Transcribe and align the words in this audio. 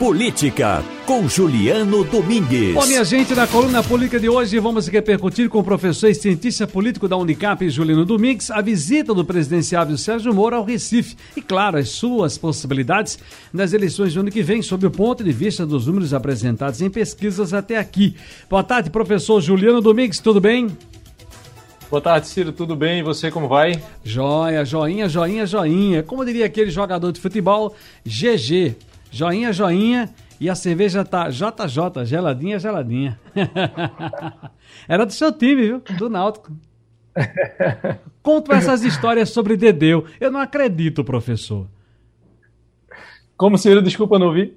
Política, 0.00 0.82
com 1.04 1.28
Juliano 1.28 2.02
Domingues. 2.04 2.72
Bom, 2.72 2.86
minha 2.86 3.04
gente, 3.04 3.34
na 3.34 3.46
coluna 3.46 3.82
política 3.82 4.18
de 4.18 4.30
hoje 4.30 4.58
vamos 4.58 4.88
repercutir 4.88 5.50
com 5.50 5.58
o 5.58 5.62
professor 5.62 6.08
e 6.08 6.14
cientista 6.14 6.66
político 6.66 7.06
da 7.06 7.18
Unicap, 7.18 7.68
Juliano 7.68 8.06
Domingues, 8.06 8.50
a 8.50 8.62
visita 8.62 9.12
do 9.12 9.26
presidenciável 9.26 9.98
Sérgio 9.98 10.32
Moro 10.32 10.56
ao 10.56 10.64
Recife 10.64 11.16
e, 11.36 11.42
claro, 11.42 11.76
as 11.76 11.90
suas 11.90 12.38
possibilidades 12.38 13.18
nas 13.52 13.74
eleições 13.74 14.14
do 14.14 14.20
ano 14.20 14.30
que 14.30 14.42
vem, 14.42 14.62
sob 14.62 14.86
o 14.86 14.90
ponto 14.90 15.22
de 15.22 15.32
vista 15.32 15.66
dos 15.66 15.86
números 15.86 16.14
apresentados 16.14 16.80
em 16.80 16.88
pesquisas 16.88 17.52
até 17.52 17.76
aqui. 17.76 18.16
Boa 18.48 18.64
tarde, 18.64 18.88
professor 18.88 19.38
Juliano 19.42 19.82
Domingues, 19.82 20.18
tudo 20.18 20.40
bem? 20.40 20.68
Boa 21.90 22.00
tarde, 22.00 22.26
Ciro. 22.26 22.52
Tudo 22.52 22.74
bem? 22.74 23.00
E 23.00 23.02
você, 23.02 23.30
como 23.30 23.48
vai? 23.48 23.82
Joia, 24.02 24.64
joinha, 24.64 25.10
joinha, 25.10 25.44
joinha. 25.44 26.02
Como 26.02 26.24
diria 26.24 26.46
aquele 26.46 26.70
jogador 26.70 27.12
de 27.12 27.20
futebol, 27.20 27.74
GG. 28.06 28.76
Joinha, 29.10 29.52
joinha. 29.52 30.08
E 30.40 30.48
a 30.48 30.54
cerveja 30.54 31.04
tá 31.04 31.28
JJ, 31.28 32.04
geladinha, 32.06 32.58
geladinha. 32.58 33.20
Era 34.88 35.04
do 35.04 35.12
seu 35.12 35.30
time, 35.30 35.62
viu? 35.62 35.82
Do 35.98 36.08
Náutico. 36.08 36.50
Conto 38.22 38.52
essas 38.52 38.82
histórias 38.82 39.30
sobre 39.30 39.56
Dedeu. 39.56 40.06
Eu 40.18 40.30
não 40.30 40.40
acredito, 40.40 41.04
professor. 41.04 41.66
Como, 43.36 43.58
Ciro? 43.58 43.82
Desculpa, 43.82 44.18
não 44.18 44.32
vi. 44.32 44.56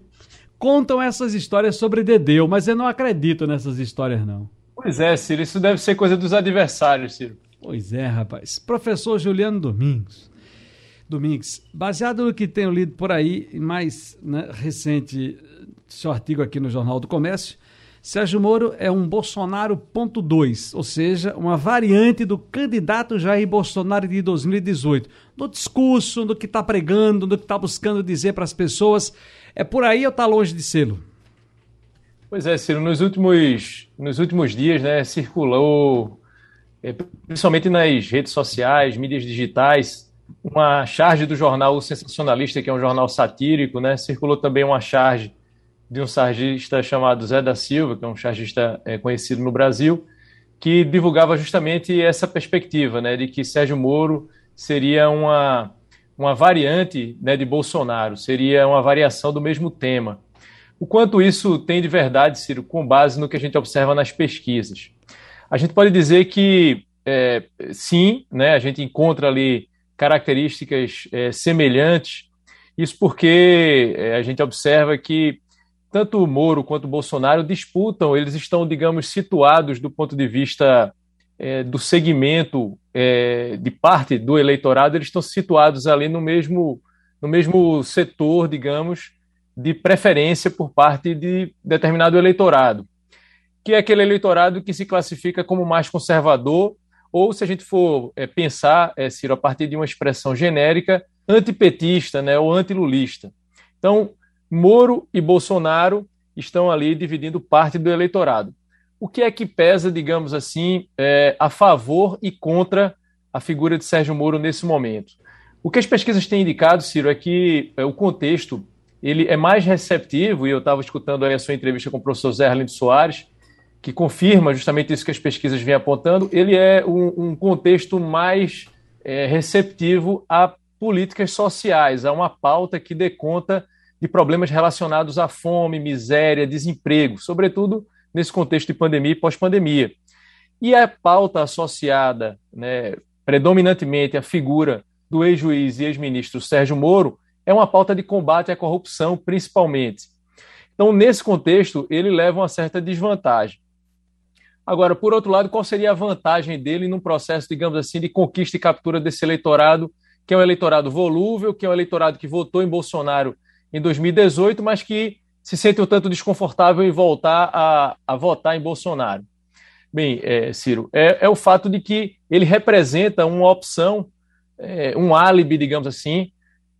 Contam 0.58 1.02
essas 1.02 1.33
histórias 1.33 1.75
sobre 1.75 2.03
Dedeu, 2.03 2.47
mas 2.47 2.67
eu 2.67 2.75
não 2.75 2.88
acredito 2.88 3.45
nessas 3.45 3.80
histórias, 3.80 4.25
não. 4.25 4.49
Pois 4.75 4.99
é, 4.99 5.16
Ciro. 5.17 5.41
Isso 5.41 5.59
deve 5.59 5.81
ser 5.81 5.95
coisa 5.95 6.16
dos 6.16 6.31
adversários, 6.31 7.16
Ciro. 7.16 7.35
Pois 7.61 7.91
é, 7.91 8.05
rapaz. 8.05 8.59
Professor 8.59 9.20
Juliano 9.20 9.59
Domingos. 9.59 10.31
Domingues, 11.07 11.62
baseado 11.73 12.25
no 12.25 12.34
que 12.34 12.48
tenho 12.48 12.71
lido 12.71 12.93
por 12.93 13.11
aí, 13.11 13.49
mais 13.59 14.17
né, 14.21 14.49
recente 14.52 15.38
seu 15.88 16.11
artigo 16.11 16.41
aqui 16.41 16.59
no 16.59 16.70
Jornal 16.70 16.99
do 16.99 17.07
Comércio, 17.07 17.57
Sérgio 18.02 18.38
Moro 18.38 18.75
é 18.77 18.91
um 18.91 19.08
Bolsonaro 19.08 19.77
ponto 19.77 20.22
dois, 20.22 20.73
ou 20.73 20.83
seja, 20.83 21.33
uma 21.38 21.55
variante 21.55 22.25
do 22.25 22.38
candidato 22.38 23.17
Jair 23.17 23.47
Bolsonaro 23.47 24.05
de 24.05 24.22
2018. 24.22 25.09
No 25.38 25.47
discurso, 25.47 26.25
no 26.25 26.36
que 26.36 26.45
está 26.45 26.61
pregando, 26.61 27.25
no 27.25 27.38
que 27.38 27.45
está 27.45 27.58
buscando 27.58 28.03
dizer 28.03 28.33
para 28.33 28.44
as 28.44 28.52
pessoas. 28.52 29.14
É 29.55 29.64
por 29.64 29.86
aí 29.86 30.03
ou 30.03 30.09
está 30.09 30.25
longe 30.25 30.53
de 30.53 30.61
sê-lo? 30.61 30.99
Pois 32.30 32.45
é, 32.45 32.58
Ciro, 32.58 32.81
nos 32.81 32.99
últimos, 32.99 33.88
nos 33.97 34.20
últimos 34.20 34.53
dias, 34.53 34.81
né, 34.81 35.02
circulou, 35.05 36.20
é, 36.81 36.94
principalmente 37.25 37.70
nas 37.70 38.09
redes 38.09 38.33
sociais, 38.33 38.97
mídias 38.97 39.23
digitais, 39.23 40.11
uma 40.44 40.86
charge 40.86 41.25
do 41.25 41.36
jornal 41.36 41.80
Sensacionalista, 41.80 42.61
que 42.61 42.69
é 42.69 42.73
um 42.73 42.80
jornal 42.80 43.08
satírico, 43.08 43.80
né? 43.80 43.95
Circulou 43.95 44.36
também 44.36 44.63
uma 44.63 44.81
charge 44.81 45.33
de 45.89 46.02
um 46.02 46.08
sargista 46.08 46.81
chamado 46.81 47.25
Zé 47.25 47.41
da 47.41 47.55
Silva, 47.55 47.95
que 47.95 48.03
é 48.03 48.08
um 48.08 48.16
chargista 48.16 48.81
é, 48.83 48.97
conhecido 48.97 49.44
no 49.44 49.52
Brasil, 49.52 50.05
que 50.59 50.83
divulgava 50.83 51.38
justamente 51.38 52.02
essa 52.02 52.27
perspectiva, 52.27 52.99
né, 52.99 53.16
de 53.16 53.27
que 53.27 53.44
Sérgio 53.44 53.77
Moro 53.77 54.30
seria 54.55 55.09
uma, 55.09 55.71
uma 56.17 56.33
variante 56.33 57.17
né, 57.21 57.38
de 57.38 57.45
Bolsonaro, 57.45 58.17
seria 58.17 58.67
uma 58.67 58.81
variação 58.81 59.31
do 59.31 59.41
mesmo 59.41 59.69
tema. 59.69 60.19
O 60.80 60.88
quanto 60.88 61.21
isso 61.21 61.59
tem 61.59 61.81
de 61.81 61.88
verdade, 61.88 62.39
Ciro, 62.39 62.64
com 62.64 62.86
base 62.86 63.19
no 63.19 63.30
que 63.30 63.38
a 63.38 63.39
gente 63.39 63.58
observa 63.58 63.94
nas 63.94 64.11
pesquisas? 64.11 64.89
A 65.49 65.58
gente 65.58 65.73
pode 65.73 65.91
dizer 65.91 66.25
que 66.25 66.86
é, 67.05 67.44
sim, 67.71 68.25
né, 68.31 68.53
a 68.53 68.59
gente 68.59 68.81
encontra 68.81 69.27
ali 69.27 69.67
características 70.03 71.07
é, 71.13 71.31
semelhantes. 71.31 72.29
Isso 72.77 72.97
porque 72.99 73.95
é, 73.97 74.17
a 74.17 74.21
gente 74.21 74.43
observa 74.43 74.97
que 74.97 75.39
tanto 75.89 76.21
o 76.21 76.27
Moro 76.27 76.61
quanto 76.61 76.83
o 76.83 76.89
Bolsonaro 76.89 77.41
disputam, 77.41 78.17
eles 78.17 78.33
estão, 78.33 78.67
digamos, 78.67 79.07
situados 79.07 79.79
do 79.79 79.89
ponto 79.89 80.13
de 80.13 80.27
vista 80.27 80.93
é, 81.39 81.63
do 81.63 81.79
segmento 81.79 82.77
é, 82.93 83.55
de 83.55 83.71
parte 83.71 84.17
do 84.17 84.37
eleitorado, 84.37 84.97
eles 84.97 85.08
estão 85.08 85.21
situados 85.21 85.87
ali 85.87 86.09
no 86.09 86.19
mesmo, 86.19 86.81
no 87.21 87.30
mesmo 87.30 87.81
setor, 87.81 88.49
digamos, 88.49 89.13
de 89.55 89.73
preferência 89.73 90.52
por 90.52 90.69
parte 90.69 91.15
de 91.15 91.53
determinado 91.63 92.17
eleitorado, 92.17 92.86
que 93.63 93.71
é 93.71 93.77
aquele 93.77 94.02
eleitorado 94.02 94.61
que 94.61 94.73
se 94.73 94.86
classifica 94.86 95.45
como 95.45 95.65
mais 95.65 95.89
conservador 95.89 96.75
ou 97.13 97.31
se 97.31 97.43
a 97.43 97.47
gente 97.47 97.63
for 97.63 98.11
é, 98.15 98.25
pensar, 98.25 98.91
é, 98.97 99.07
Ciro, 99.07 99.35
a 99.35 99.37
partir 99.37 99.67
de 99.67 99.75
uma 99.75 99.85
expressão 99.85 100.35
genérica, 100.35 101.05
antipetista 101.29 102.23
né, 102.23 102.39
ou 102.39 102.51
antilulista. 102.51 103.31
Então, 103.77 104.09
Moro 104.49 105.07
e 105.13 105.21
Bolsonaro 105.21 106.09
estão 106.35 106.71
ali 106.71 106.95
dividindo 106.95 107.39
parte 107.39 107.77
do 107.77 107.91
eleitorado. 107.91 108.53
O 108.99 109.07
que 109.07 109.21
é 109.21 109.29
que 109.29 109.45
pesa, 109.45 109.91
digamos 109.91 110.33
assim, 110.33 110.87
é, 110.97 111.35
a 111.39 111.51
favor 111.51 112.17
e 112.19 112.31
contra 112.31 112.95
a 113.31 113.39
figura 113.39 113.77
de 113.77 113.85
Sérgio 113.85 114.15
Moro 114.15 114.39
nesse 114.39 114.65
momento? 114.65 115.13
O 115.61 115.69
que 115.69 115.77
as 115.77 115.85
pesquisas 115.85 116.25
têm 116.25 116.41
indicado, 116.41 116.81
Ciro, 116.81 117.09
é 117.09 117.15
que 117.15 117.73
é, 117.77 117.85
o 117.85 117.93
contexto 117.93 118.65
ele 119.03 119.27
é 119.27 119.37
mais 119.37 119.65
receptivo, 119.65 120.47
e 120.47 120.49
eu 120.51 120.59
estava 120.59 120.81
escutando 120.81 121.25
aí 121.25 121.33
a 121.33 121.39
sua 121.39 121.53
entrevista 121.53 121.91
com 121.91 121.97
o 121.97 122.01
professor 122.01 122.31
Zé 122.31 122.47
Arlindo 122.47 122.71
Soares, 122.71 123.27
que 123.83 123.92
confirma 123.92 124.54
justamente 124.54 124.94
isso 124.94 125.04
que 125.04 125.11
as 125.11 125.20
pesquisas 125.20 125.61
vêm 125.61 125.76
apontando, 125.76 126.30
ele 126.32 126.55
é 126.55 126.86
um, 126.86 127.32
um 127.32 127.36
contexto 127.36 127.99
mais 127.99 128.69
é, 129.04 129.25
receptivo 129.25 130.25
a 130.27 130.56
políticas 130.80 131.31
sociais, 131.31 132.06
a 132.06 132.13
uma 132.13 132.30
pauta 132.30 132.80
que 132.80 132.95
dê 132.95 133.10
conta 133.10 133.68
de 134.01 134.07
problemas 134.07 134.50
relacionados 134.50 135.19
à 135.19 135.27
fome, 135.27 135.80
miséria, 135.80 136.48
desemprego, 136.48 137.18
sobretudo 137.18 137.86
nesse 138.13 138.31
contexto 138.31 138.68
de 138.68 138.74
pandemia 138.74 139.12
e 139.12 139.16
pós-pandemia. 139.16 139.92
E 140.62 140.74
a 140.74 140.88
pauta 140.88 141.44
associada, 141.44 142.39
né, 142.54 142.95
predominantemente 143.25 144.16
à 144.16 144.22
figura 144.22 144.86
do 145.10 145.25
ex-juiz 145.25 145.81
e 145.81 145.83
ex-ministro 145.83 146.39
Sérgio 146.39 146.77
Moro, 146.77 147.19
é 147.45 147.54
uma 147.54 147.68
pauta 147.68 147.94
de 147.94 148.01
combate 148.01 148.50
à 148.50 148.56
corrupção, 148.56 149.18
principalmente. 149.18 150.07
Então, 150.74 150.94
nesse 150.94 151.22
contexto, 151.22 151.86
ele 151.89 152.10
leva 152.10 152.39
uma 152.39 152.48
certa 152.48 152.81
desvantagem. 152.81 153.62
Agora, 154.65 154.95
por 154.95 155.13
outro 155.13 155.29
lado, 155.29 155.50
qual 155.50 155.63
seria 155.63 155.91
a 155.91 155.95
vantagem 155.95 156.62
dele 156.62 156.88
num 156.88 157.00
processo, 157.00 157.47
digamos 157.50 157.77
assim, 157.77 158.00
de 158.00 158.07
conquista 158.07 158.56
e 158.56 158.59
captura 158.59 159.00
desse 159.00 159.25
eleitorado, 159.25 159.91
que 160.25 160.33
é 160.33 160.38
um 160.38 160.41
eleitorado 160.41 160.89
volúvel, 160.89 161.53
que 161.53 161.65
é 161.65 161.69
um 161.69 161.74
eleitorado 161.74 162.18
que 162.18 162.27
votou 162.27 162.63
em 162.63 162.68
Bolsonaro 162.68 163.35
em 163.74 163.81
2018, 163.81 164.63
mas 164.63 164.81
que 164.81 165.18
se 165.41 165.57
sente 165.57 165.81
um 165.81 165.85
tanto 165.85 166.09
desconfortável 166.09 166.83
em 166.83 166.91
voltar 166.91 167.50
a, 167.53 167.97
a 168.07 168.15
votar 168.15 168.56
em 168.56 168.62
Bolsonaro? 168.62 169.24
Bem, 169.91 170.19
é, 170.24 170.53
Ciro, 170.53 170.89
é, 170.94 171.25
é, 171.25 171.30
o 171.30 171.35
fato 171.35 171.69
de 171.69 171.80
que 171.80 172.15
ele 172.31 172.45
representa 172.45 173.25
uma 173.25 173.51
opção, 173.51 174.07
é, 174.57 174.97
um 174.97 175.13
álibi, 175.13 175.57
digamos 175.57 175.85
assim, 175.85 176.31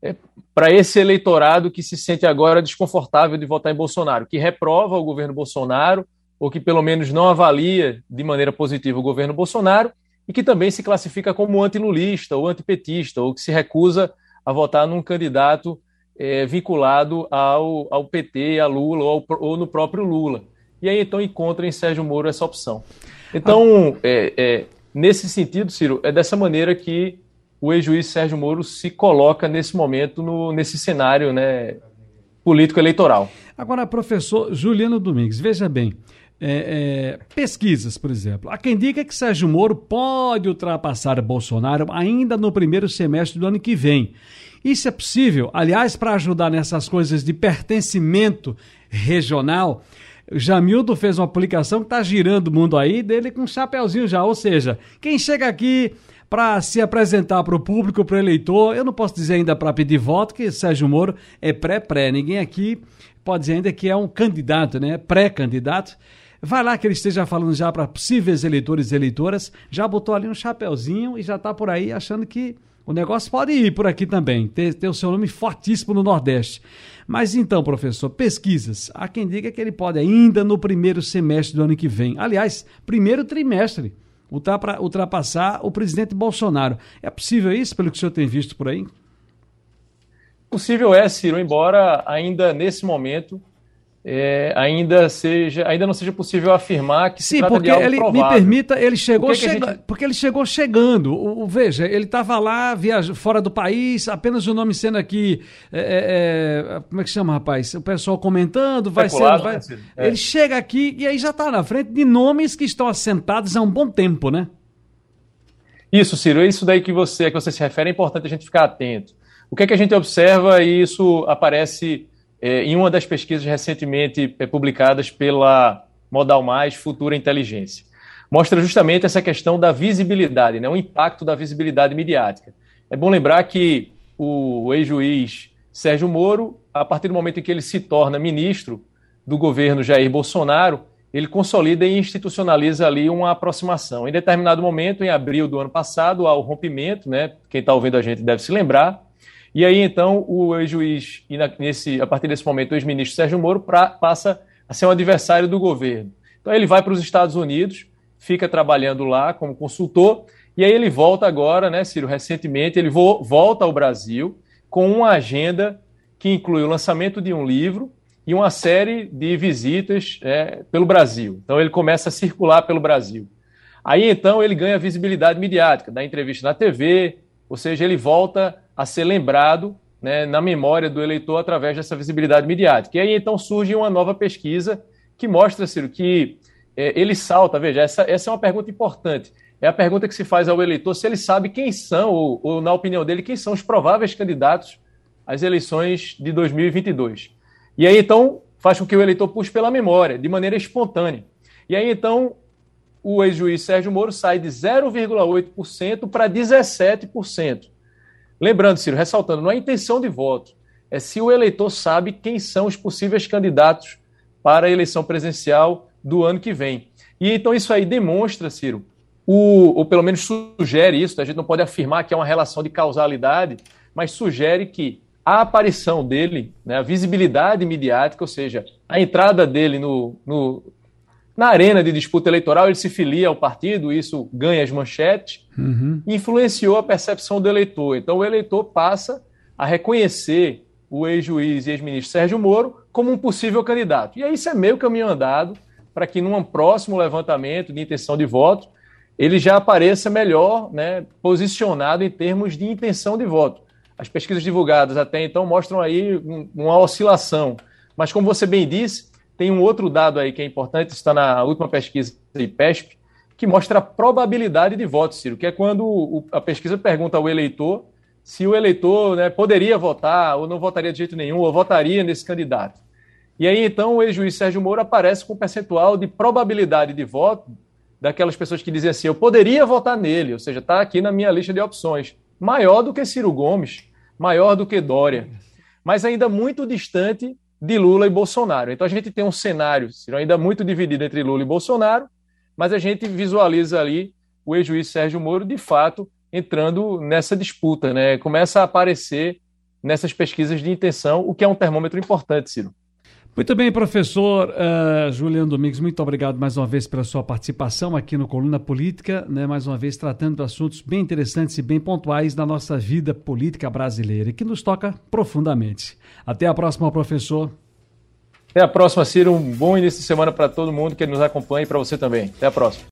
é, 0.02 0.16
para 0.56 0.72
esse 0.72 1.00
eleitorado 1.00 1.70
que 1.70 1.84
se 1.84 1.98
sente 1.98 2.26
agora 2.26 2.62
desconfortável 2.62 3.38
de 3.38 3.46
votar 3.46 3.72
em 3.72 3.76
Bolsonaro, 3.76 4.26
que 4.26 4.38
reprova 4.38 4.98
o 4.98 5.04
governo 5.04 5.34
Bolsonaro, 5.34 6.08
ou 6.44 6.52
que 6.52 6.60
pelo 6.60 6.82
menos 6.82 7.10
não 7.10 7.30
avalia 7.30 8.04
de 8.10 8.22
maneira 8.22 8.52
positiva 8.52 9.00
o 9.00 9.02
governo 9.02 9.34
Bolsonaro, 9.34 9.94
e 10.28 10.34
que 10.34 10.44
também 10.44 10.70
se 10.70 10.84
classifica 10.84 11.34
como 11.34 11.64
antilulista 11.64 12.36
ou 12.36 12.50
antipetista, 12.50 13.22
ou 13.22 13.34
que 13.34 13.40
se 13.40 13.50
recusa 13.50 14.12
a 14.46 14.52
votar 14.52 14.86
num 14.86 15.02
candidato 15.02 15.80
é, 16.20 16.46
vinculado 16.46 17.26
ao, 17.32 17.88
ao 17.90 18.04
PT, 18.04 18.60
a 18.60 18.68
Lula 18.68 19.06
ou, 19.06 19.26
ao, 19.30 19.38
ou, 19.40 19.56
no 19.56 19.66
próprio 19.66 20.04
Lula. 20.04 20.44
E 20.82 20.90
aí 20.90 21.00
então 21.00 21.22
encontra 21.22 21.66
em 21.66 21.72
Sérgio 21.72 22.04
Moro 22.04 22.28
essa 22.28 22.44
opção. 22.44 22.84
Então, 23.34 23.96
é, 24.04 24.34
é, 24.36 24.66
nesse 24.94 25.30
sentido, 25.30 25.72
Ciro, 25.72 26.02
é 26.04 26.12
dessa 26.12 26.36
maneira 26.36 26.76
que 26.76 27.20
o 27.62 27.72
ex-juiz 27.72 28.08
Sérgio 28.08 28.38
Moro 28.38 28.66
se 28.66 28.90
coloca 28.90 29.48
nesse 29.48 29.78
momento, 29.78 30.22
no, 30.22 30.52
nesse 30.52 30.78
cenário 30.78 31.32
né, 31.32 31.78
político-eleitoral. 32.44 33.32
Agora, 33.58 33.88
professor 33.88 34.54
Juliano 34.54 35.00
Domingues, 35.00 35.40
veja 35.40 35.70
bem, 35.70 35.94
é, 36.46 37.18
é, 37.20 37.20
pesquisas, 37.34 37.98
por 37.98 38.12
exemplo. 38.12 38.50
Há 38.50 38.58
quem 38.58 38.78
diga 38.78 39.06
que 39.06 39.16
Sérgio 39.16 39.48
Moro 39.48 39.74
pode 39.74 40.50
ultrapassar 40.50 41.22
Bolsonaro 41.22 41.86
ainda 41.90 42.36
no 42.36 42.52
primeiro 42.52 42.90
semestre 42.90 43.40
do 43.40 43.48
ano 43.48 43.58
que 43.58 43.74
vem. 43.74 44.12
Isso 44.62 44.90
é 44.90 44.92
possível? 44.92 45.50
Aliás, 45.54 45.96
para 45.96 46.16
ajudar 46.16 46.52
nessas 46.52 46.90
coisas 46.90 47.24
de 47.24 47.32
pertencimento 47.32 48.58
regional, 48.90 49.86
Jamildo 50.34 50.98
fez 50.98 51.18
uma 51.18 51.30
publicação 51.30 51.80
que 51.80 51.86
está 51.86 52.04
girando 52.04 52.50
o 52.50 52.52
mundo 52.52 52.78
aí, 52.78 53.02
dele 53.02 53.32
com 53.32 53.44
um 53.44 53.48
chapéuzinho 53.48 54.06
já. 54.06 54.22
Ou 54.22 54.36
seja, 54.36 54.78
quem 55.00 55.18
chega 55.18 55.48
aqui 55.48 55.94
para 56.30 56.60
se 56.60 56.82
apresentar 56.82 57.42
para 57.44 57.56
o 57.56 57.60
público, 57.60 58.04
para 58.04 58.18
o 58.18 58.20
eleitor, 58.20 58.76
eu 58.76 58.84
não 58.84 58.92
posso 58.92 59.16
dizer 59.16 59.36
ainda 59.36 59.56
para 59.56 59.72
pedir 59.72 59.98
voto 59.98 60.34
que 60.36 60.52
Sérgio 60.52 60.90
Moro 60.90 61.16
é 61.42 61.54
pré-pré. 61.54 62.12
Ninguém 62.12 62.40
aqui 62.40 62.82
pode 63.24 63.42
dizer 63.44 63.54
ainda 63.54 63.72
que 63.72 63.88
é 63.88 63.96
um 63.96 64.10
candidato, 64.10 64.78
né? 64.78 64.98
Pré-candidato. 64.98 65.98
Vai 66.46 66.62
lá 66.62 66.78
que 66.78 66.86
ele 66.86 66.94
esteja 66.94 67.26
falando 67.26 67.54
já 67.54 67.72
para 67.72 67.88
possíveis 67.88 68.44
eleitores 68.44 68.92
e 68.92 68.96
eleitoras, 68.96 69.50
já 69.70 69.88
botou 69.88 70.14
ali 70.14 70.28
um 70.28 70.34
chapéuzinho 70.34 71.18
e 71.18 71.22
já 71.22 71.38
está 71.38 71.54
por 71.54 71.70
aí 71.70 71.94
achando 71.94 72.26
que 72.26 72.58
O 72.86 72.92
negócio 72.92 73.32
pode 73.32 73.54
ir 73.54 73.72
por 73.72 73.88
aqui 73.88 74.06
também, 74.06 74.46
ter, 74.46 74.74
ter 74.74 74.90
o 74.90 74.94
seu 74.94 75.10
nome 75.10 75.28
fortíssimo 75.28 75.94
no 75.94 76.04
Nordeste. 76.04 76.62
Mas 77.08 77.34
então, 77.34 77.64
professor, 77.64 78.10
pesquisas. 78.10 78.92
Há 78.94 79.08
quem 79.08 79.26
diga 79.26 79.52
que 79.52 79.62
ele 79.62 79.72
pode 79.72 80.00
ainda 80.00 80.44
no 80.44 80.58
primeiro 80.58 81.02
semestre 81.02 81.56
do 81.56 81.64
ano 81.64 81.78
que 81.78 81.88
vem. 81.88 82.20
Aliás, 82.20 82.66
primeiro 82.86 83.24
trimestre, 83.24 83.94
ultrapassar 84.30 85.62
o 85.64 85.72
presidente 85.72 86.14
Bolsonaro. 86.14 86.78
É 87.02 87.10
possível 87.10 87.54
isso, 87.54 87.74
pelo 87.74 87.90
que 87.90 87.96
o 87.96 88.00
senhor 88.00 88.12
tem 88.12 88.28
visto 88.28 88.54
por 88.54 88.68
aí? 88.68 88.86
Possível 90.50 90.94
é, 90.94 91.08
Ciro, 91.08 91.40
embora 91.40 92.04
ainda 92.06 92.54
nesse 92.54 92.86
momento 92.86 93.42
é, 94.06 94.52
ainda 94.58 95.08
seja 95.08 95.66
ainda 95.66 95.88
não 95.88 95.94
seja 95.94 96.12
possível 96.12 96.52
afirmar 96.52 97.14
que 97.14 97.24
Sim, 97.24 97.38
se 97.38 97.48
porque 97.48 97.72
ele 97.72 97.96
provável. 97.96 98.22
me 98.22 98.30
permita, 98.30 98.78
ele 98.78 98.98
chegou 98.98 99.30
que 99.30 99.36
chega, 99.36 99.60
que 99.60 99.72
gente... 99.72 99.84
porque 99.88 100.04
ele 100.04 100.14
chegou 100.14 100.46
chegando. 100.46 101.14
O, 101.14 101.44
o 101.44 101.48
veja, 101.48 101.86
ele 101.86 102.04
estava 102.04 102.38
lá 102.38 102.76
viaja, 102.76 103.16
fora 103.16 103.42
do 103.42 103.50
país, 103.50 104.10
apenas 104.10 104.46
o 104.46 104.54
nome 104.54 104.74
sendo 104.74 104.98
aqui 104.98 105.42
é, 105.72 105.80
é, 105.80 106.76
é 106.76 106.80
como 106.82 107.00
é 107.00 107.04
que 107.06 107.10
chama, 107.10 107.34
rapaz? 107.34 107.74
O 107.76 107.82
pessoal 107.82 108.18
comentando, 108.18 108.92
vai 108.92 109.08
ser, 109.08 109.20
vai... 109.20 109.56
Né, 109.56 109.62
ele 109.98 110.18
chega 110.18 110.58
aqui 110.58 110.96
e 111.00 111.08
aí 111.08 111.18
já 111.18 111.30
está 111.30 111.50
na 111.50 111.64
frente 111.64 111.92
de 111.92 112.04
nomes 112.04 112.58
que 112.58 112.66
estão 112.66 112.90
assentados 112.90 113.56
há 113.56 113.62
um 113.62 113.72
bom 113.72 113.90
tempo, 113.90 114.30
né? 114.30 114.48
Isso, 115.90 116.18
Ciro, 116.18 116.42
é 116.42 116.48
isso 116.48 116.66
daí 116.66 116.82
que 116.82 116.92
você 116.92 117.32
que 117.32 117.36
você 117.36 117.52
se 117.52 117.60
refere 117.60 117.90
é 117.90 117.94
importante 117.94 118.26
a 118.26 118.30
gente 118.30 118.44
ficar 118.44 118.66
atento. 118.66 119.14
O 119.50 119.56
que 119.56 119.64
é 119.64 119.68
que 119.68 119.74
a 119.74 119.78
gente 119.78 119.96
observa 119.96 120.62
e 120.62 120.82
isso 120.82 121.24
aparece 121.28 122.08
é, 122.08 122.13
em 122.46 122.76
uma 122.76 122.92
das 122.92 123.06
pesquisas 123.06 123.46
recentemente 123.46 124.36
é, 124.38 124.46
publicadas 124.46 125.10
pela 125.10 125.86
Modal 126.12 126.44
Mais 126.44 126.76
Futura 126.76 127.16
Inteligência. 127.16 127.86
Mostra 128.30 128.60
justamente 128.62 129.06
essa 129.06 129.22
questão 129.22 129.60
da 129.60 129.72
visibilidade, 129.72 130.60
né, 130.60 130.68
o 130.68 130.76
impacto 130.76 131.24
da 131.24 131.36
visibilidade 131.36 131.96
midiática. 131.96 132.54
É 132.90 132.98
bom 132.98 133.10
lembrar 133.10 133.42
que 133.44 133.94
o 134.18 134.74
ex-juiz 134.74 135.52
Sérgio 135.72 136.08
Moro, 136.10 136.60
a 136.74 136.84
partir 136.84 137.08
do 137.08 137.14
momento 137.14 137.40
em 137.40 137.44
que 137.44 137.52
ele 137.52 137.62
se 137.62 137.80
torna 137.80 138.20
ministro 138.20 138.84
do 139.26 139.38
governo 139.38 139.82
Jair 139.82 140.10
Bolsonaro, 140.10 140.82
ele 141.14 141.28
consolida 141.28 141.86
e 141.86 141.98
institucionaliza 141.98 142.88
ali 142.88 143.10
uma 143.10 143.32
aproximação. 143.32 144.08
Em 144.08 144.12
determinado 144.12 144.62
momento, 144.62 145.04
em 145.04 145.10
abril 145.10 145.48
do 145.48 145.60
ano 145.60 145.70
passado, 145.70 146.28
há 146.28 146.34
o 146.36 146.42
rompimento, 146.42 147.10
né? 147.10 147.34
Quem 147.50 147.60
está 147.60 147.74
ouvindo 147.74 147.98
a 147.98 148.02
gente 148.02 148.22
deve 148.22 148.42
se 148.42 148.52
lembrar, 148.52 149.04
e 149.54 149.64
aí, 149.64 149.80
então, 149.82 150.26
o 150.28 150.58
ex-juiz, 150.60 151.24
nesse, 151.60 152.02
a 152.02 152.08
partir 152.08 152.28
desse 152.28 152.46
momento, 152.46 152.72
o 152.72 152.76
ex-ministro 152.76 153.16
Sérgio 153.16 153.38
Moro 153.38 153.60
pra, 153.60 153.88
passa 153.88 154.42
a 154.68 154.74
ser 154.74 154.88
um 154.88 154.90
adversário 154.90 155.48
do 155.48 155.60
governo. 155.60 156.12
Então, 156.42 156.52
ele 156.52 156.66
vai 156.66 156.82
para 156.82 156.92
os 156.92 157.00
Estados 157.00 157.36
Unidos, 157.36 157.86
fica 158.18 158.50
trabalhando 158.50 159.04
lá 159.04 159.32
como 159.32 159.56
consultor, 159.56 160.26
e 160.58 160.66
aí 160.66 160.72
ele 160.72 160.90
volta 160.90 161.28
agora, 161.28 161.70
né, 161.70 161.84
Ciro, 161.84 162.08
recentemente, 162.08 162.80
ele 162.80 162.90
vo 162.90 163.24
volta 163.24 163.64
ao 163.64 163.72
Brasil 163.72 164.40
com 164.72 164.92
uma 164.92 165.10
agenda 165.10 165.80
que 166.18 166.30
inclui 166.30 166.64
o 166.64 166.68
lançamento 166.68 167.22
de 167.22 167.32
um 167.32 167.46
livro 167.46 167.92
e 168.26 168.34
uma 168.34 168.50
série 168.50 169.06
de 169.06 169.38
visitas 169.38 170.20
é, 170.24 170.64
pelo 170.72 170.86
Brasil. 170.86 171.42
Então, 171.44 171.62
ele 171.62 171.70
começa 171.70 172.10
a 172.10 172.12
circular 172.12 172.64
pelo 172.64 172.80
Brasil. 172.80 173.28
Aí, 173.86 174.10
então, 174.10 174.42
ele 174.42 174.56
ganha 174.56 174.80
visibilidade 174.80 175.40
midiática, 175.40 175.92
dá 175.92 176.04
entrevista 176.04 176.48
na 176.48 176.56
TV, 176.56 177.20
ou 177.48 177.56
seja, 177.56 177.86
ele 177.86 177.98
volta 177.98 178.63
a 178.76 178.86
ser 178.86 179.04
lembrado 179.04 179.76
né, 180.02 180.26
na 180.26 180.42
memória 180.42 180.90
do 180.90 181.02
eleitor 181.02 181.38
através 181.38 181.78
dessa 181.78 181.96
visibilidade 181.96 182.46
midiática. 182.46 182.98
E 182.98 183.02
aí 183.02 183.16
então 183.16 183.38
surge 183.38 183.74
uma 183.74 183.90
nova 183.90 184.14
pesquisa 184.14 184.84
que 185.18 185.28
mostra, 185.28 185.66
Ciro, 185.66 185.88
que 185.88 186.38
é, 186.76 187.00
ele 187.00 187.16
salta, 187.16 187.60
veja, 187.60 187.82
essa, 187.82 188.02
essa 188.04 188.30
é 188.30 188.34
uma 188.34 188.40
pergunta 188.40 188.70
importante. 188.70 189.32
É 189.62 189.68
a 189.68 189.74
pergunta 189.74 190.08
que 190.08 190.16
se 190.16 190.26
faz 190.26 190.50
ao 190.50 190.62
eleitor 190.62 190.94
se 190.94 191.08
ele 191.08 191.16
sabe 191.16 191.48
quem 191.48 191.72
são, 191.72 192.12
ou, 192.12 192.40
ou 192.44 192.62
na 192.62 192.74
opinião 192.74 193.06
dele, 193.06 193.22
quem 193.22 193.38
são 193.38 193.54
os 193.54 193.62
prováveis 193.62 194.14
candidatos 194.14 194.78
às 195.26 195.42
eleições 195.42 196.18
de 196.20 196.32
2022. 196.34 197.32
E 197.78 197.88
aí 197.88 197.98
então 197.98 198.42
faz 198.58 198.80
com 198.80 198.86
que 198.86 198.96
o 198.96 199.02
eleitor 199.02 199.30
puxe 199.30 199.52
pela 199.52 199.72
memória, 199.72 200.18
de 200.18 200.28
maneira 200.28 200.58
espontânea. 200.58 201.24
E 201.70 201.76
aí 201.76 201.90
então 201.90 202.36
o 203.02 203.24
ex-juiz 203.24 203.62
Sérgio 203.62 203.92
Moro 203.92 204.12
sai 204.12 204.40
de 204.40 204.48
0,8% 204.48 206.10
para 206.10 206.30
17%. 206.30 207.73
Lembrando, 208.44 208.76
Ciro, 208.76 208.98
ressaltando, 208.98 209.42
não 209.42 209.50
é 209.50 209.56
intenção 209.56 210.02
de 210.02 210.10
voto, 210.10 210.52
é 210.92 211.00
se 211.00 211.22
o 211.22 211.32
eleitor 211.32 211.70
sabe 211.70 212.12
quem 212.12 212.38
são 212.40 212.66
os 212.66 212.76
possíveis 212.76 213.26
candidatos 213.26 213.98
para 214.44 214.68
a 214.68 214.70
eleição 214.70 215.02
presidencial 215.02 215.88
do 216.04 216.26
ano 216.26 216.42
que 216.42 216.52
vem. 216.52 216.90
E 217.22 217.32
então 217.32 217.54
isso 217.54 217.72
aí 217.72 217.86
demonstra, 217.86 218.50
Ciro, 218.50 218.84
o, 219.26 219.74
ou 219.78 219.86
pelo 219.86 220.04
menos 220.04 220.26
sugere 220.26 221.02
isso, 221.02 221.22
a 221.22 221.24
gente 221.24 221.38
não 221.38 221.44
pode 221.46 221.62
afirmar 221.62 222.04
que 222.04 222.14
é 222.14 222.18
uma 222.18 222.26
relação 222.26 222.62
de 222.62 222.70
causalidade, 222.70 223.56
mas 223.96 224.12
sugere 224.12 224.66
que 224.66 225.02
a 225.26 225.40
aparição 225.40 226.06
dele, 226.06 226.54
né, 226.66 226.80
a 226.80 226.82
visibilidade 226.82 227.66
midiática, 227.66 228.26
ou 228.26 228.28
seja, 228.28 228.66
a 228.90 229.00
entrada 229.00 229.48
dele 229.48 229.80
no, 229.80 230.18
no, 230.26 230.62
na 231.36 231.48
arena 231.48 231.84
de 231.84 231.92
disputa 231.92 232.30
eleitoral, 232.30 232.68
ele 232.68 232.76
se 232.76 232.90
filia 232.90 233.28
ao 233.28 233.36
partido, 233.36 233.92
isso 233.92 234.30
ganha 234.32 234.64
as 234.64 234.70
manchetes, 234.70 235.48
uhum. 235.58 236.02
influenciou 236.06 236.78
a 236.78 236.84
percepção 236.84 237.42
do 237.42 237.50
eleitor. 237.50 237.98
Então, 237.98 238.18
o 238.18 238.26
eleitor 238.26 238.66
passa 238.66 239.24
a 239.58 239.66
reconhecer 239.66 240.64
o 240.90 241.08
ex-juiz 241.08 241.66
e 241.66 241.72
ex-ministro 241.72 242.12
Sérgio 242.12 242.38
Moro 242.38 242.78
como 242.92 243.12
um 243.12 243.18
possível 243.18 243.64
candidato. 243.64 244.20
E 244.20 244.24
aí, 244.24 244.36
isso 244.36 244.48
é 244.48 244.54
meio 244.54 244.78
caminho 244.78 245.08
andado 245.08 245.58
para 245.92 246.06
que, 246.06 246.22
num 246.22 246.44
próximo 246.44 246.98
levantamento 246.98 247.74
de 247.74 247.82
intenção 247.82 248.16
de 248.16 248.26
voto, 248.26 248.68
ele 249.18 249.40
já 249.40 249.58
apareça 249.58 250.12
melhor 250.12 250.72
né, 250.72 251.06
posicionado 251.20 252.04
em 252.04 252.12
termos 252.12 252.56
de 252.56 252.66
intenção 252.66 253.18
de 253.18 253.26
voto. 253.26 253.62
As 253.98 254.08
pesquisas 254.08 254.44
divulgadas 254.44 254.98
até 254.98 255.24
então 255.24 255.46
mostram 255.46 255.82
aí 255.82 256.16
uma 256.56 256.78
oscilação. 256.78 257.58
Mas, 257.98 258.12
como 258.12 258.28
você 258.28 258.46
bem 258.46 258.68
disse, 258.68 259.13
tem 259.38 259.52
um 259.52 259.62
outro 259.62 259.90
dado 259.90 260.20
aí 260.20 260.32
que 260.32 260.42
é 260.42 260.46
importante, 260.46 260.90
está 260.90 261.14
na 261.14 261.44
última 261.44 261.68
pesquisa 261.68 262.14
do 262.34 262.42
IPESP, 262.42 262.98
que 263.36 263.48
mostra 263.48 263.80
a 263.80 263.82
probabilidade 263.82 264.76
de 264.76 264.86
voto, 264.86 265.16
Ciro, 265.16 265.38
que 265.38 265.46
é 265.46 265.52
quando 265.52 266.24
a 266.32 266.40
pesquisa 266.40 266.78
pergunta 266.78 267.18
ao 267.18 267.28
eleitor 267.28 267.86
se 268.24 268.48
o 268.48 268.56
eleitor 268.56 269.18
né, 269.18 269.30
poderia 269.30 269.78
votar 269.78 270.38
ou 270.38 270.48
não 270.48 270.60
votaria 270.60 270.92
de 270.94 271.00
jeito 271.00 271.16
nenhum, 271.16 271.40
ou 271.40 271.52
votaria 271.52 272.04
nesse 272.04 272.24
candidato. 272.24 272.80
E 273.38 273.48
aí, 273.48 273.66
então, 273.66 273.98
o 273.98 274.04
ex-juiz 274.04 274.36
Sérgio 274.36 274.62
Moro 274.62 274.80
aparece 274.80 275.26
com 275.26 275.34
um 275.34 275.38
percentual 275.38 275.98
de 275.98 276.08
probabilidade 276.08 276.94
de 276.94 277.04
voto 277.04 277.52
daquelas 278.00 278.36
pessoas 278.36 278.62
que 278.62 278.72
dizem 278.72 278.90
assim: 278.90 279.08
eu 279.08 279.16
poderia 279.16 279.66
votar 279.66 279.98
nele, 279.98 280.34
ou 280.34 280.40
seja, 280.40 280.60
está 280.60 280.80
aqui 280.80 281.02
na 281.02 281.12
minha 281.12 281.32
lista 281.32 281.52
de 281.52 281.60
opções, 281.60 282.16
maior 282.40 282.82
do 282.82 282.94
que 282.94 283.04
Ciro 283.06 283.32
Gomes, 283.32 283.90
maior 284.18 284.56
do 284.56 284.66
que 284.66 284.80
Dória, 284.80 285.28
mas 285.84 286.06
ainda 286.06 286.30
muito 286.30 286.66
distante 286.66 287.36
de 287.64 287.78
Lula 287.78 288.06
e 288.06 288.10
Bolsonaro. 288.10 288.74
Então 288.74 288.84
a 288.84 288.90
gente 288.90 289.10
tem 289.10 289.24
um 289.24 289.32
cenário 289.32 289.88
ainda 290.18 290.38
muito 290.38 290.66
dividido 290.66 291.02
entre 291.06 291.24
Lula 291.24 291.44
e 291.44 291.46
Bolsonaro, 291.46 292.08
mas 292.58 292.74
a 292.74 292.78
gente 292.78 293.08
visualiza 293.08 293.80
ali 293.80 294.14
o 294.46 294.54
ex-juiz 294.54 294.90
Sérgio 294.90 295.18
Moro, 295.18 295.46
de 295.46 295.58
fato, 295.58 296.10
entrando 296.32 297.00
nessa 297.00 297.38
disputa, 297.38 297.94
né? 297.94 298.18
Começa 298.18 298.60
a 298.60 298.64
aparecer 298.64 299.40
nessas 299.82 300.12
pesquisas 300.12 300.62
de 300.62 300.70
intenção, 300.70 301.22
o 301.26 301.34
que 301.34 301.46
é 301.46 301.48
um 301.48 301.56
termômetro 301.56 301.98
importante, 301.98 302.50
Ciro. 302.50 302.76
Muito 303.36 303.56
bem, 303.56 303.72
professor 303.72 304.50
uh, 304.50 305.12
Juliano 305.12 305.50
Domingos, 305.50 305.80
muito 305.80 306.00
obrigado 306.04 306.38
mais 306.38 306.56
uma 306.56 306.68
vez 306.68 306.86
pela 306.86 307.04
sua 307.04 307.24
participação 307.24 307.96
aqui 307.96 308.16
no 308.16 308.28
Coluna 308.28 308.60
Política, 308.60 309.26
né, 309.28 309.48
mais 309.48 309.66
uma 309.66 309.76
vez 309.76 309.98
tratando 309.98 310.36
de 310.36 310.44
assuntos 310.44 310.82
bem 310.82 311.00
interessantes 311.00 311.58
e 311.58 311.64
bem 311.64 311.80
pontuais 311.80 312.36
da 312.36 312.46
nossa 312.46 312.78
vida 312.78 313.12
política 313.12 313.72
brasileira 313.72 314.32
que 314.32 314.46
nos 314.46 314.62
toca 314.62 314.94
profundamente. 315.10 315.98
Até 316.24 316.46
a 316.46 316.54
próxima, 316.54 316.92
professor. 316.92 317.50
Até 318.52 318.64
a 318.64 318.68
próxima, 318.68 319.04
Ciro. 319.04 319.34
Um 319.34 319.52
bom 319.52 319.76
início 319.76 320.00
de 320.00 320.06
semana 320.06 320.32
para 320.32 320.48
todo 320.48 320.72
mundo 320.72 320.96
que 320.96 321.08
nos 321.08 321.20
acompanha 321.20 321.64
e 321.64 321.68
para 321.68 321.80
você 321.80 321.98
também. 321.98 322.32
Até 322.38 322.46
a 322.46 322.52
próxima. 322.52 322.82